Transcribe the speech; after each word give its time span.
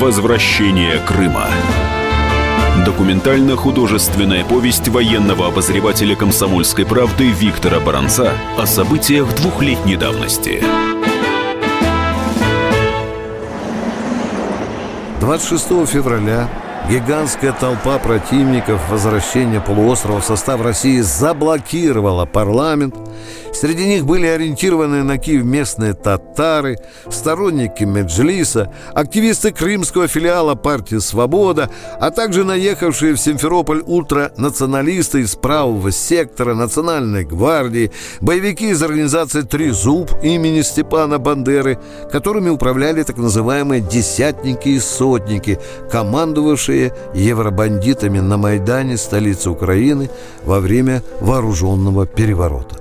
Возвращение 0.00 1.00
Крыма. 1.00 1.48
Документально-художественная 2.86 4.44
повесть 4.44 4.86
военного 4.86 5.48
обозревателя 5.48 6.14
«Комсомольской 6.14 6.86
правды» 6.86 7.32
Виктора 7.32 7.80
Баранца 7.80 8.32
о 8.56 8.64
событиях 8.64 9.34
двухлетней 9.34 9.96
давности. 9.96 10.62
26 15.18 15.88
февраля 15.88 16.48
Гигантская 16.88 17.52
толпа 17.52 17.98
противников 17.98 18.80
возвращения 18.88 19.60
полуострова 19.60 20.20
в 20.20 20.24
состав 20.24 20.62
России 20.62 21.00
заблокировала 21.00 22.24
парламент. 22.24 22.94
Среди 23.52 23.86
них 23.86 24.06
были 24.06 24.26
ориентированы 24.26 25.02
на 25.02 25.18
Киев 25.18 25.44
местные 25.44 25.94
татары, 25.94 26.78
сторонники 27.10 27.84
Меджлиса, 27.84 28.72
активисты 28.94 29.52
крымского 29.52 30.08
филиала 30.08 30.54
партии 30.54 30.98
«Свобода», 30.98 31.70
а 32.00 32.10
также 32.10 32.44
наехавшие 32.44 33.14
в 33.14 33.20
Симферополь 33.20 33.82
ультранационалисты 33.84 35.20
из 35.20 35.34
правого 35.34 35.90
сектора 35.90 36.54
Национальной 36.54 37.24
гвардии, 37.24 37.90
боевики 38.20 38.70
из 38.70 38.82
организации 38.82 39.42
«Три 39.42 39.70
зуб» 39.70 40.12
имени 40.22 40.62
Степана 40.62 41.18
Бандеры, 41.18 41.78
которыми 42.12 42.50
управляли 42.50 43.02
так 43.02 43.16
называемые 43.16 43.80
«десятники» 43.80 44.68
и 44.68 44.80
«сотники», 44.80 45.58
командовавшие 45.90 46.94
евробандитами 47.14 48.20
на 48.20 48.36
Майдане 48.36 48.96
столицы 48.96 49.50
Украины 49.50 50.10
во 50.44 50.60
время 50.60 51.02
вооруженного 51.20 52.06
переворота. 52.06 52.77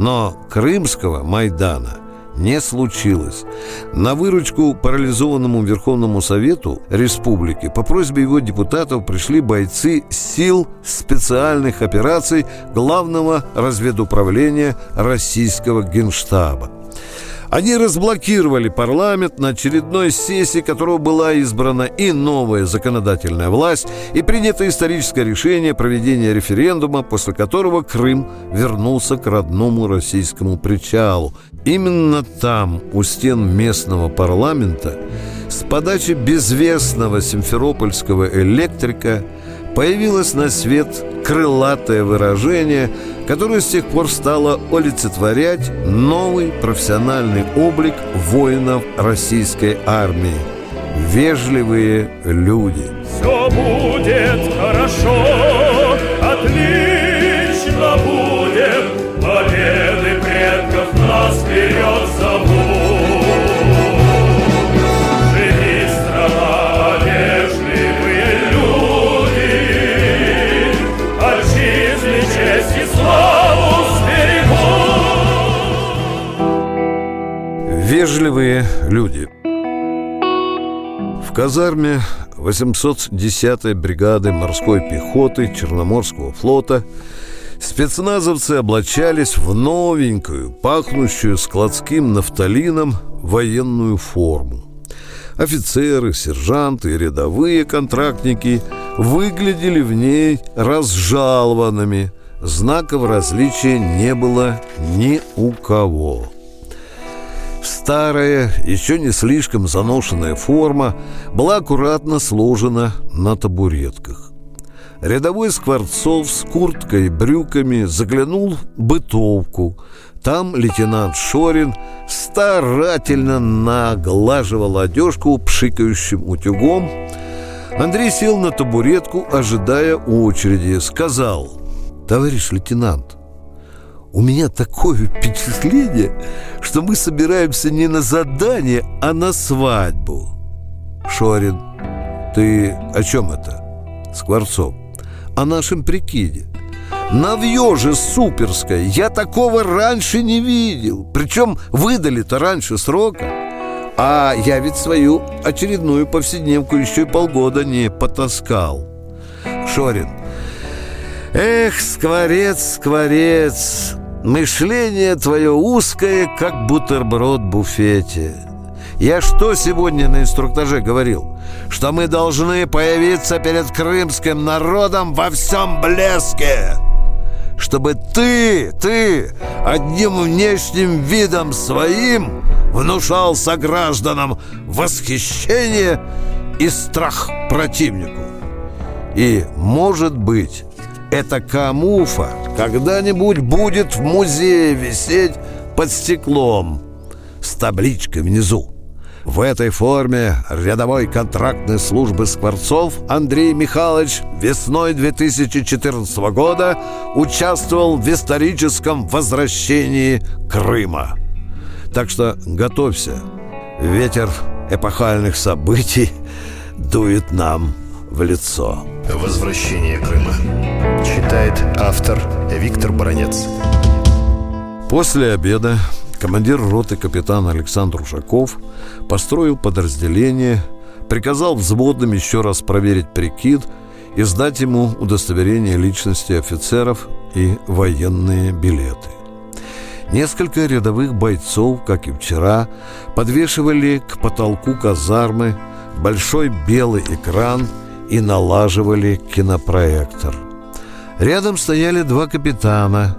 Но 0.00 0.34
Крымского 0.48 1.22
Майдана 1.24 1.98
не 2.34 2.58
случилось. 2.62 3.44
На 3.92 4.14
выручку 4.14 4.74
парализованному 4.74 5.62
Верховному 5.62 6.22
Совету 6.22 6.80
Республики 6.88 7.70
по 7.72 7.82
просьбе 7.82 8.22
его 8.22 8.38
депутатов 8.38 9.04
пришли 9.04 9.42
бойцы 9.42 10.04
сил 10.08 10.66
специальных 10.82 11.82
операций 11.82 12.46
Главного 12.74 13.44
разведуправления 13.54 14.74
Российского 14.94 15.82
Генштаба. 15.82 16.70
Они 17.50 17.76
разблокировали 17.76 18.68
парламент, 18.68 19.40
на 19.40 19.48
очередной 19.48 20.12
сессии 20.12 20.60
которого 20.60 20.98
была 20.98 21.32
избрана 21.32 21.82
и 21.82 22.12
новая 22.12 22.64
законодательная 22.64 23.50
власть, 23.50 23.88
и 24.14 24.22
принято 24.22 24.68
историческое 24.68 25.24
решение 25.24 25.74
проведения 25.74 26.32
референдума, 26.32 27.02
после 27.02 27.34
которого 27.34 27.82
Крым 27.82 28.28
вернулся 28.52 29.16
к 29.16 29.26
родному 29.26 29.88
российскому 29.88 30.58
причалу. 30.58 31.34
Именно 31.64 32.22
там, 32.22 32.80
у 32.92 33.02
стен 33.02 33.56
местного 33.56 34.08
парламента, 34.08 34.96
с 35.48 35.64
подачи 35.64 36.12
безвестного 36.12 37.20
симферопольского 37.20 38.28
электрика 38.28 39.24
появилось 39.74 40.34
на 40.34 40.50
свет 40.50 40.88
крылатое 41.24 42.04
выражение, 42.04 42.90
которое 43.26 43.60
с 43.60 43.68
тех 43.68 43.86
пор 43.86 44.08
стало 44.08 44.60
олицетворять 44.72 45.70
новый 45.86 46.52
профессиональный 46.60 47.44
облик 47.56 47.94
воинов 48.14 48.82
российской 48.96 49.78
армии– 49.86 50.34
вежливые 50.96 52.10
люди. 52.24 52.90
Все 53.04 53.48
будет 53.50 54.54
хорошо, 54.54 55.24
Вежливые 78.20 78.66
люди. 78.86 79.30
В 81.26 81.32
казарме 81.32 82.02
810-й 82.36 83.72
бригады 83.72 84.30
морской 84.30 84.80
пехоты 84.90 85.50
Черноморского 85.58 86.30
флота 86.30 86.84
спецназовцы 87.58 88.56
облачались 88.56 89.38
в 89.38 89.54
новенькую, 89.54 90.50
пахнущую 90.50 91.38
складским 91.38 92.12
нафталином 92.12 92.94
военную 93.22 93.96
форму. 93.96 94.64
Офицеры, 95.38 96.12
сержанты 96.12 96.96
и 96.96 96.98
рядовые 96.98 97.64
контрактники 97.64 98.60
выглядели 98.98 99.80
в 99.80 99.94
ней 99.94 100.40
разжалованными. 100.56 102.12
Знаков 102.42 103.02
различия 103.08 103.78
не 103.78 104.14
было 104.14 104.60
ни 104.94 105.22
у 105.36 105.52
кого. 105.52 106.28
Старая, 107.70 108.52
еще 108.64 108.98
не 108.98 109.12
слишком 109.12 109.68
заношенная 109.68 110.34
форма 110.34 110.96
была 111.32 111.58
аккуратно 111.58 112.18
сложена 112.18 112.94
на 113.12 113.36
табуретках. 113.36 114.32
Рядовой 115.00 115.52
Скворцов 115.52 116.28
с 116.28 116.44
курткой 116.44 117.06
и 117.06 117.08
брюками 117.10 117.84
заглянул 117.84 118.54
в 118.54 118.66
бытовку. 118.76 119.78
Там 120.20 120.56
лейтенант 120.56 121.14
Шорин 121.14 121.72
старательно 122.08 123.38
наглаживал 123.38 124.78
одежку 124.78 125.38
пшикающим 125.38 126.28
утюгом. 126.28 126.90
Андрей 127.78 128.10
сел 128.10 128.36
на 128.36 128.50
табуретку, 128.50 129.24
ожидая 129.30 129.94
очереди. 129.94 130.80
Сказал, 130.80 131.62
«Товарищ 132.08 132.50
лейтенант, 132.50 133.16
у 134.12 134.22
меня 134.22 134.48
такое 134.48 135.06
впечатление, 135.06 136.12
что 136.60 136.82
мы 136.82 136.96
собираемся 136.96 137.70
не 137.70 137.86
на 137.86 138.02
задание, 138.02 138.84
а 139.00 139.12
на 139.12 139.32
свадьбу. 139.32 140.28
Шорин, 141.08 141.60
ты 142.34 142.70
о 142.94 143.02
чем 143.02 143.30
это? 143.30 143.64
Скворцов. 144.14 144.74
О 145.36 145.44
нашем 145.44 145.84
прикиде. 145.84 146.46
Навье 147.12 147.76
же 147.76 147.94
суперское. 147.94 148.84
Я 148.84 149.10
такого 149.10 149.64
раньше 149.64 150.22
не 150.22 150.40
видел. 150.40 151.04
Причем 151.12 151.58
выдали-то 151.70 152.38
раньше 152.38 152.78
срока. 152.78 153.24
А 153.96 154.32
я 154.46 154.60
ведь 154.60 154.76
свою 154.76 155.22
очередную 155.44 156.06
повседневку 156.06 156.76
еще 156.76 157.02
и 157.02 157.06
полгода 157.06 157.64
не 157.64 157.90
потаскал. 157.90 158.86
Шорин. 159.74 160.19
Эх, 161.32 161.80
скворец, 161.80 162.74
скворец, 162.74 163.94
Мышление 164.24 165.14
твое 165.14 165.50
узкое, 165.52 166.28
как 166.38 166.66
бутерброд 166.66 167.40
в 167.40 167.44
буфете. 167.44 168.34
Я 168.98 169.22
что 169.22 169.54
сегодня 169.54 170.08
на 170.08 170.22
инструктаже 170.22 170.80
говорил? 170.80 171.38
Что 171.70 171.92
мы 171.92 172.06
должны 172.06 172.66
появиться 172.66 173.38
перед 173.38 173.70
крымским 173.70 174.44
народом 174.44 175.14
во 175.14 175.30
всем 175.30 175.80
блеске. 175.80 176.76
Чтобы 177.56 177.94
ты, 177.94 178.72
ты, 178.72 179.32
одним 179.64 180.20
внешним 180.20 181.02
видом 181.02 181.54
своим 181.54 182.42
внушал 182.72 183.36
согражданам 183.36 184.38
восхищение 184.66 185.98
и 186.58 186.68
страх 186.68 187.30
противнику. 187.48 188.20
И, 189.14 189.44
может 189.56 190.16
быть, 190.16 190.64
эта 191.10 191.40
камуфа 191.40 192.30
когда-нибудь 192.56 193.38
будет 193.38 193.96
в 193.96 194.00
музее 194.00 194.74
висеть 194.74 195.32
под 195.76 195.90
стеклом 195.90 196.82
с 197.42 197.54
табличкой 197.54 198.22
внизу. 198.22 198.74
В 199.24 199.40
этой 199.40 199.70
форме 199.70 200.36
рядовой 200.48 201.06
контрактной 201.06 201.78
службы 201.78 202.26
Скворцов 202.26 202.94
Андрей 203.08 203.52
Михайлович 203.52 204.22
весной 204.40 204.94
2014 204.94 206.16
года 206.32 206.78
участвовал 207.14 207.98
в 207.98 208.08
историческом 208.08 209.06
возвращении 209.06 210.22
Крыма. 210.50 211.18
Так 211.92 212.08
что 212.08 212.36
готовься. 212.46 213.20
Ветер 213.80 214.30
эпохальных 214.70 215.36
событий 215.36 216.10
дует 216.78 217.30
нам 217.30 217.74
в 218.10 218.22
лицо. 218.22 218.86
Возвращение 219.12 219.98
Крыма. 219.98 220.89
Читает 221.04 221.54
автор 221.78 222.20
Виктор 222.50 222.92
Баранец. 222.92 223.46
После 224.90 225.32
обеда 225.32 225.78
командир 226.18 226.60
роты 226.60 226.96
капитан 226.96 227.48
Александр 227.48 228.02
Ушаков 228.02 228.58
построил 229.08 229.56
подразделение, 229.56 230.62
приказал 231.08 231.56
взводным 231.56 232.12
еще 232.12 232.42
раз 232.42 232.60
проверить 232.60 233.14
прикид 233.14 233.62
и 234.16 234.22
сдать 234.24 234.60
ему 234.60 234.94
удостоверение 234.98 235.76
личности 235.76 236.32
офицеров 236.32 237.08
и 237.34 237.56
военные 237.66 238.52
билеты. 238.52 239.08
Несколько 240.12 240.66
рядовых 240.66 241.14
бойцов, 241.14 241.84
как 241.86 242.08
и 242.08 242.12
вчера, 242.12 242.68
подвешивали 243.14 244.02
к 244.06 244.18
потолку 244.18 244.74
казармы 244.74 245.56
большой 245.98 246.52
белый 246.68 247.02
экран 247.02 247.66
и 248.10 248.20
налаживали 248.20 249.14
кинопроектор. 249.16 250.49
Рядом 251.20 251.58
стояли 251.58 252.00
два 252.00 252.26
капитана, 252.28 253.14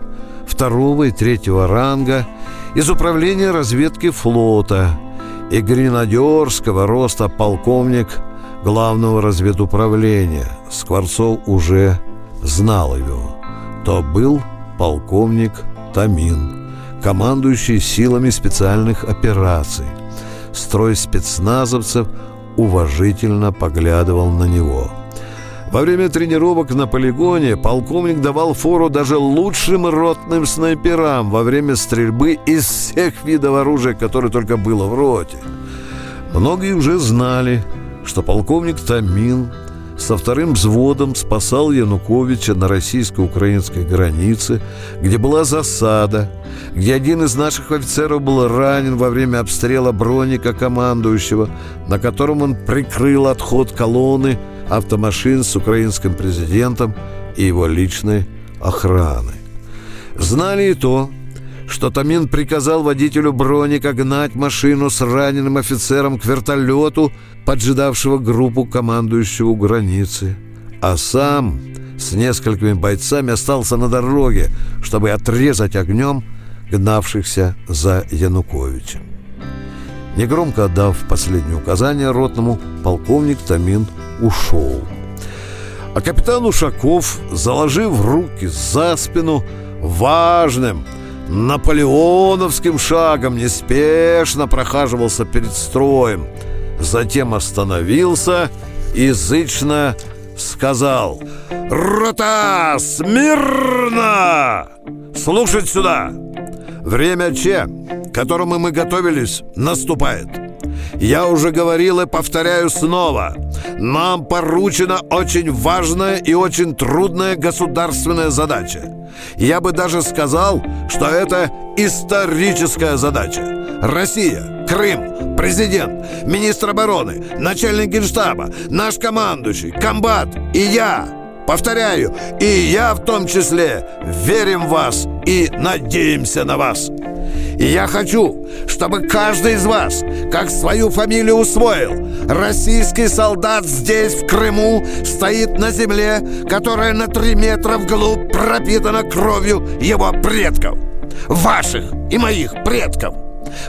второго 0.48 1.04
и 1.04 1.12
третьего 1.12 1.68
ранга, 1.68 2.26
из 2.74 2.90
управления 2.90 3.52
разведки 3.52 4.10
флота 4.10 4.90
и 5.52 5.62
гренадерского 5.62 6.88
роста 6.88 7.30
полковник 7.30 8.08
главного 8.64 9.22
разведуправления. 9.22 10.48
Скворцов 10.72 11.42
уже 11.46 12.00
знал 12.42 12.98
его. 12.98 13.36
То 13.86 14.02
был 14.02 14.42
полковник 14.80 15.52
Тамин, 15.94 16.72
командующий 17.04 17.80
силами 17.80 18.32
специальных 18.32 19.04
операций. 19.04 19.86
Строй 20.54 20.96
спецназовцев 20.96 22.08
уважительно 22.58 23.54
поглядывал 23.54 24.32
на 24.32 24.46
него. 24.46 24.90
Во 25.72 25.80
время 25.80 26.10
тренировок 26.10 26.72
на 26.72 26.86
полигоне 26.86 27.56
полковник 27.56 28.20
давал 28.20 28.54
фору 28.54 28.90
даже 28.90 29.18
лучшим 29.18 29.88
ротным 29.88 30.46
снайперам 30.46 31.30
во 31.32 31.44
время 31.44 31.78
стрельбы 31.78 32.38
из 32.46 32.66
всех 32.66 33.24
видов 33.24 33.56
оружия, 33.56 33.94
которое 33.94 34.30
только 34.30 34.58
было 34.58 34.86
в 34.88 34.94
роте. 34.94 35.38
Многие 36.34 36.74
уже 36.74 37.00
знали, 37.00 37.64
что 38.04 38.22
полковник 38.22 38.82
Тамин 38.82 39.50
со 39.98 40.18
вторым 40.18 40.56
взводом 40.56 41.16
спасал 41.16 41.72
Януковича 41.72 42.54
на 42.54 42.68
российско-украинской 42.68 43.86
границе, 43.86 44.62
где 45.02 45.18
была 45.18 45.46
засада, 45.46 46.30
где 46.74 46.96
один 46.96 47.24
из 47.24 47.36
наших 47.36 47.72
офицеров 47.72 48.22
был 48.22 48.46
ранен 48.50 48.98
во 48.98 49.10
время 49.10 49.40
обстрела 49.40 49.94
броника 49.94 50.52
командующего, 50.52 51.50
на 51.88 51.98
котором 51.98 52.42
он 52.42 52.56
прикрыл 52.56 53.28
отход 53.28 53.72
колонны 53.72 54.38
автомашин 54.72 55.44
с 55.44 55.56
украинским 55.56 56.14
президентом 56.14 56.96
и 57.36 57.44
его 57.44 57.68
личной 57.68 58.26
охраной. 58.62 59.36
Знали 60.16 60.72
и 60.72 60.74
то, 60.74 61.10
что 61.68 61.90
Тамин 61.90 62.28
приказал 62.28 62.84
водителю 62.84 63.34
броника 63.34 63.94
гнать 63.94 64.36
машину 64.36 64.90
с 64.90 65.02
раненым 65.02 65.58
офицером 65.58 66.20
к 66.20 66.26
вертолету, 66.26 67.12
поджидавшего 67.46 68.18
группу 68.18 68.66
командующего 68.66 69.50
у 69.50 69.56
границы, 69.56 70.36
а 70.82 70.98
сам 70.98 71.60
с 71.98 72.14
несколькими 72.14 72.74
бойцами 72.74 73.34
остался 73.34 73.78
на 73.78 73.88
дороге, 73.88 74.50
чтобы 74.82 75.12
отрезать 75.12 75.76
огнем 75.76 76.24
гнавшихся 76.70 77.56
за 77.68 78.06
Януковичем. 78.12 79.02
Негромко 80.18 80.66
отдав 80.66 80.98
последнее 81.08 81.58
указание 81.58 82.12
ротному, 82.12 82.60
полковник 82.84 83.38
Тамин 83.40 83.88
ушел. 84.22 84.82
А 85.94 86.02
капитан 86.02 86.46
Ушаков, 86.46 87.20
заложив 87.32 88.06
руки 88.06 88.48
за 88.48 88.96
спину, 88.96 89.44
важным– 89.82 90.86
наполеоновским 91.32 92.78
шагом 92.78 93.38
неспешно 93.38 94.48
прохаживался 94.48 95.26
перед 95.26 95.54
строем. 95.54 96.28
Затем 96.80 97.34
остановился 97.34 98.50
и 98.94 99.12
зычно 99.12 99.96
сказал 100.38 101.22
«Рота, 101.70 102.76
смирно! 102.80 104.68
Слушать 105.16 105.70
сюда! 105.70 106.12
Время 106.82 107.34
Че, 107.34 107.68
к 108.10 108.14
которому 108.14 108.58
мы 108.58 108.72
готовились, 108.72 109.44
наступает. 109.56 110.28
Я 110.96 111.28
уже 111.28 111.52
говорил 111.52 112.02
и 112.02 112.08
повторяю 112.08 112.70
снова. 112.70 113.36
Нам 113.78 114.26
поручена 114.26 115.02
очень 115.10 115.52
важная 115.52 116.18
и 116.18 116.34
очень 116.34 116.76
трудная 116.76 117.36
государственная 117.36 118.30
задача. 118.30 118.94
Я 119.36 119.62
бы 119.62 119.72
даже 119.72 120.02
сказал, 120.02 120.64
что 120.90 121.06
это 121.06 121.52
историческая 121.78 122.98
задача. 122.98 123.80
Россия, 123.82 124.66
Крым, 124.68 125.36
президент, 125.36 126.26
министр 126.26 126.70
обороны, 126.70 127.22
начальник 127.38 127.90
генштаба, 127.90 128.50
наш 128.70 128.98
командующий, 128.98 129.72
комбат 129.72 130.30
и 130.54 130.60
я– 130.60 131.18
Повторяю, 131.48 132.14
и 132.40 132.46
я 132.46 132.94
в 132.94 133.04
том 133.04 133.28
числе 133.28 133.86
верим 134.04 134.68
в 134.68 134.70
вас 134.70 135.08
и 135.26 135.50
надеемся 135.52 136.44
на 136.44 136.58
вас. 136.58 136.90
И 137.58 137.66
я 137.66 137.88
хочу, 137.88 138.48
чтобы 138.68 139.02
каждый 139.08 139.54
из 139.54 139.66
вас, 139.66 140.04
как 140.32 140.50
свою 140.50 140.90
фамилию 140.90 141.36
усвоил, 141.36 141.92
российский 142.28 143.08
солдат 143.08 143.66
здесь, 143.66 144.16
в 144.16 144.26
Крыму, 144.26 144.84
стоит 145.04 145.60
на 145.60 145.72
земле, 145.72 146.22
которая 146.50 146.94
на 146.94 147.08
три 147.08 147.36
метра 147.36 147.78
вглубь 147.78 148.32
пропитана 148.32 149.04
кровью 149.04 149.68
его 149.80 150.12
предков. 150.12 150.78
Ваших 151.28 151.92
и 152.10 152.18
моих 152.18 152.52
предков. 152.64 153.14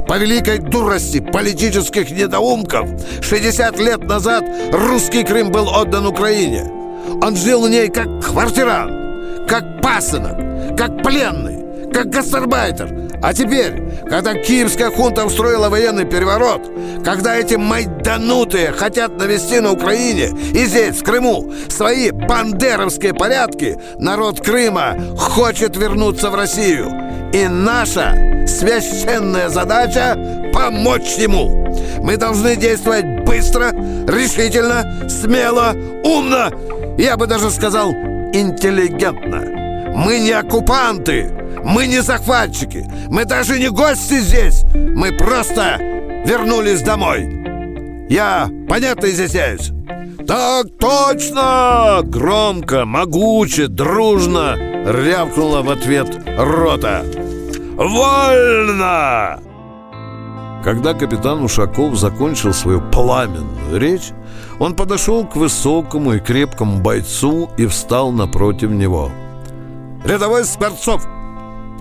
По 0.06 0.16
великой 0.16 0.58
дурости 0.58 1.20
политических 1.20 2.10
недоумков 2.10 2.88
60 3.20 3.78
лет 3.78 4.04
назад 4.04 4.44
русский 4.72 5.25
Крым 5.25 5.50
был 5.50 5.68
отдан 5.68 6.06
Украине. 6.06 6.81
Он 7.22 7.37
жил 7.37 7.62
в 7.62 7.70
ней 7.70 7.88
как 7.88 8.25
квартирант, 8.25 9.49
как 9.49 9.81
пасынок, 9.81 10.76
как 10.76 11.02
пленный, 11.02 11.90
как 11.93 12.10
гастарбайтер, 12.10 13.02
а 13.22 13.32
теперь, 13.32 13.81
когда 14.08 14.34
киевская 14.34 14.90
хунта 14.90 15.25
устроила 15.25 15.69
военный 15.69 16.04
переворот, 16.04 16.62
когда 17.04 17.37
эти 17.37 17.54
майданутые 17.54 18.72
хотят 18.72 19.16
навести 19.16 19.60
на 19.60 19.72
Украине 19.72 20.31
и 20.52 20.64
здесь, 20.64 20.96
в 20.96 21.04
Крыму, 21.04 21.52
свои 21.69 22.10
бандеровские 22.10 23.14
порядки, 23.14 23.78
народ 23.99 24.40
Крыма 24.40 24.96
хочет 25.16 25.76
вернуться 25.76 26.31
в 26.31 26.34
Россию. 26.34 26.90
И 27.32 27.46
наша 27.46 28.44
священная 28.49 29.49
задача– 29.49 30.50
помочь 30.52 31.14
ему. 31.16 31.62
Мы 32.02 32.16
должны 32.16 32.56
действовать 32.56 33.25
быстро, 33.25 33.70
решительно, 33.70 35.08
смело, 35.08 35.76
умно, 36.02 36.50
я 36.98 37.16
бы 37.16 37.26
даже 37.26 37.50
сказал, 37.50 37.92
интеллигентно. 37.92 39.92
Мы 39.94 40.20
не 40.20 40.32
оккупанты, 40.32 41.30
мы 41.64 41.86
не 41.86 42.00
захватчики, 42.00 42.84
мы 43.08 43.24
даже 43.24 43.58
не 43.58 43.68
гости 43.68 44.20
здесь. 44.20 44.64
Мы 44.74 45.12
просто 45.12 45.78
вернулись 46.24 46.82
домой. 46.82 48.06
Я 48.08 48.48
понятно 48.68 49.06
изъясняюсь? 49.06 49.70
«Так 50.26 50.66
точно!» 50.78 52.00
Громко, 52.04 52.84
могуче, 52.84 53.66
дружно 53.66 54.56
рявкнула 54.87 55.62
в 55.62 55.70
ответ 55.70 56.08
рота. 56.38 57.04
«Вольно!» 57.76 59.40
Когда 60.62 60.95
капитан 60.95 61.42
Ушаков 61.42 61.97
закончил 61.97 62.52
свою 62.52 62.81
пламенную 62.81 63.81
речь, 63.81 64.12
он 64.61 64.76
подошел 64.76 65.26
к 65.26 65.35
высокому 65.35 66.14
и 66.14 66.21
крепкому 66.21 66.81
бойцу 66.81 67.50
и 67.57 67.66
встал 67.66 68.12
напротив 68.12 68.71
него. 68.71 69.11
«Рядовой 70.04 70.45
Скворцов!» 70.45 71.04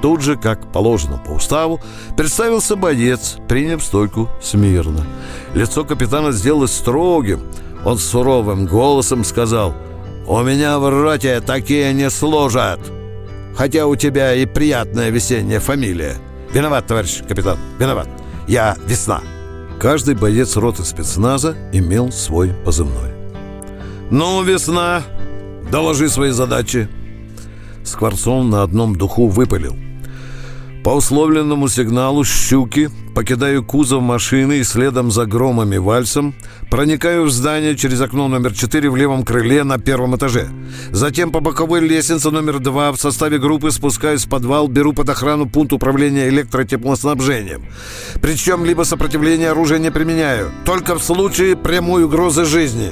Тут 0.01 0.21
же, 0.21 0.35
как 0.35 0.71
положено 0.71 1.21
по 1.23 1.31
уставу, 1.31 1.79
представился 2.17 2.75
боец, 2.75 3.37
приняв 3.47 3.83
стойку 3.83 4.29
смирно. 4.41 5.05
Лицо 5.53 5.83
капитана 5.83 6.31
сделалось 6.31 6.73
строгим. 6.73 7.41
Он 7.85 7.99
суровым 7.99 8.65
голосом 8.65 9.23
сказал 9.23 9.75
«У 10.27 10.41
меня 10.41 10.79
в 10.79 10.89
роте 10.89 11.39
такие 11.41 11.93
не 11.93 12.09
служат, 12.09 12.79
хотя 13.55 13.85
у 13.85 13.95
тебя 13.95 14.33
и 14.33 14.47
приятная 14.47 15.11
весенняя 15.11 15.59
фамилия. 15.59 16.15
Виноват, 16.51 16.87
товарищ 16.87 17.21
капитан, 17.27 17.59
виноват. 17.77 18.07
Я 18.47 18.75
весна». 18.85 19.21
Каждый 19.79 20.13
боец 20.13 20.55
роты 20.57 20.83
спецназа 20.83 21.55
имел 21.73 22.11
свой 22.11 22.53
позывной. 22.65 23.11
«Ну, 24.11 24.43
весна, 24.43 25.01
доложи 25.71 26.07
свои 26.09 26.31
задачи!» 26.31 26.87
Скворцов 27.83 28.45
на 28.45 28.61
одном 28.61 28.95
духу 28.95 29.27
выпалил– 29.27 29.75
по 30.83 30.89
условленному 30.89 31.67
сигналу 31.67 32.23
«Щуки» 32.23 32.89
покидаю 33.13 33.63
кузов 33.63 34.01
машины 34.01 34.59
и 34.59 34.63
следом 34.63 35.11
за 35.11 35.25
громом 35.25 35.73
и 35.73 35.77
вальсом 35.77 36.33
проникаю 36.71 37.25
в 37.25 37.29
здание 37.29 37.75
через 37.75 38.01
окно 38.01 38.27
номер 38.27 38.53
4 38.53 38.89
в 38.89 38.95
левом 38.95 39.23
крыле 39.23 39.63
на 39.63 39.77
первом 39.77 40.15
этаже. 40.15 40.49
Затем 40.91 41.31
по 41.31 41.39
боковой 41.39 41.81
лестнице 41.81 42.31
номер 42.31 42.59
2 42.59 42.93
в 42.93 42.97
составе 42.97 43.37
группы 43.37 43.69
спускаюсь 43.71 44.25
в 44.25 44.29
подвал, 44.29 44.67
беру 44.67 44.93
под 44.93 45.09
охрану 45.09 45.47
пункт 45.47 45.73
управления 45.73 46.29
электротеплоснабжением. 46.29 47.65
Причем 48.21 48.65
либо 48.65 48.83
сопротивление 48.83 49.51
оружия 49.51 49.77
не 49.77 49.91
применяю, 49.91 50.51
только 50.65 50.95
в 50.95 51.03
случае 51.03 51.55
прямой 51.55 52.05
угрозы 52.05 52.45
жизни. 52.45 52.91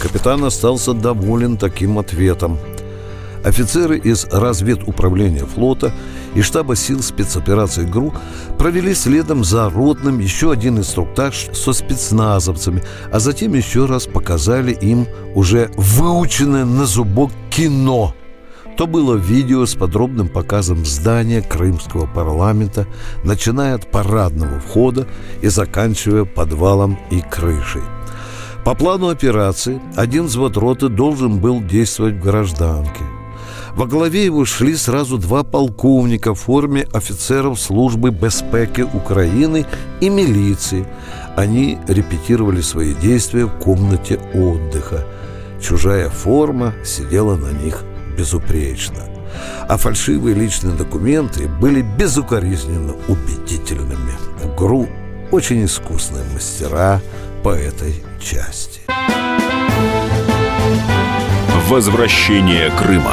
Капитан 0.00 0.44
остался 0.44 0.94
доволен 0.94 1.56
таким 1.56 1.98
ответом. 1.98 2.58
Офицеры 3.46 3.96
из 3.96 4.24
разведуправления 4.24 5.44
флота 5.44 5.94
и 6.34 6.42
штаба 6.42 6.74
сил 6.74 7.00
спецоперации 7.00 7.84
ГРУ 7.84 8.12
провели 8.58 8.92
следом 8.92 9.44
за 9.44 9.70
ротным 9.70 10.18
еще 10.18 10.50
один 10.50 10.78
инструктаж 10.78 11.46
со 11.52 11.72
спецназовцами, 11.72 12.82
а 13.12 13.20
затем 13.20 13.54
еще 13.54 13.86
раз 13.86 14.06
показали 14.06 14.72
им 14.72 15.06
уже 15.36 15.70
выученное 15.76 16.64
на 16.64 16.86
зубок 16.86 17.30
кино– 17.50 18.14
то 18.76 18.86
было 18.86 19.14
видео 19.14 19.64
с 19.64 19.74
подробным 19.74 20.28
показом 20.28 20.84
здания 20.84 21.40
Крымского 21.40 22.06
парламента, 22.06 22.86
начиная 23.24 23.76
от 23.76 23.90
парадного 23.90 24.60
входа 24.60 25.06
и 25.40 25.48
заканчивая 25.48 26.26
подвалом 26.26 26.98
и 27.10 27.22
крышей. 27.22 27.80
По 28.66 28.74
плану 28.74 29.08
операции 29.08 29.80
один 29.94 30.26
взвод 30.26 30.58
роты 30.58 30.90
должен 30.90 31.38
был 31.38 31.62
действовать 31.62 32.16
в 32.16 32.22
гражданке. 32.22 33.15
Во 33.76 33.84
главе 33.84 34.24
его 34.24 34.46
шли 34.46 34.74
сразу 34.74 35.18
два 35.18 35.44
полковника 35.44 36.34
в 36.34 36.40
форме 36.40 36.88
офицеров 36.94 37.60
службы 37.60 38.10
безпеки 38.10 38.80
Украины 38.80 39.66
и 40.00 40.08
милиции. 40.08 40.86
Они 41.36 41.78
репетировали 41.86 42.62
свои 42.62 42.94
действия 42.94 43.44
в 43.44 43.58
комнате 43.58 44.18
отдыха. 44.32 45.04
Чужая 45.60 46.08
форма 46.08 46.72
сидела 46.86 47.36
на 47.36 47.50
них 47.50 47.84
безупречно. 48.16 49.02
А 49.68 49.76
фальшивые 49.76 50.34
личные 50.34 50.74
документы 50.74 51.46
были 51.46 51.82
безукоризненно 51.82 52.94
убедительными. 53.08 54.14
ГРУ 54.56 54.88
очень 55.30 55.66
искусные 55.66 56.24
мастера 56.32 57.02
по 57.42 57.50
этой 57.50 58.02
части. 58.20 58.80
Возвращение 61.68 62.70
Крыма. 62.78 63.12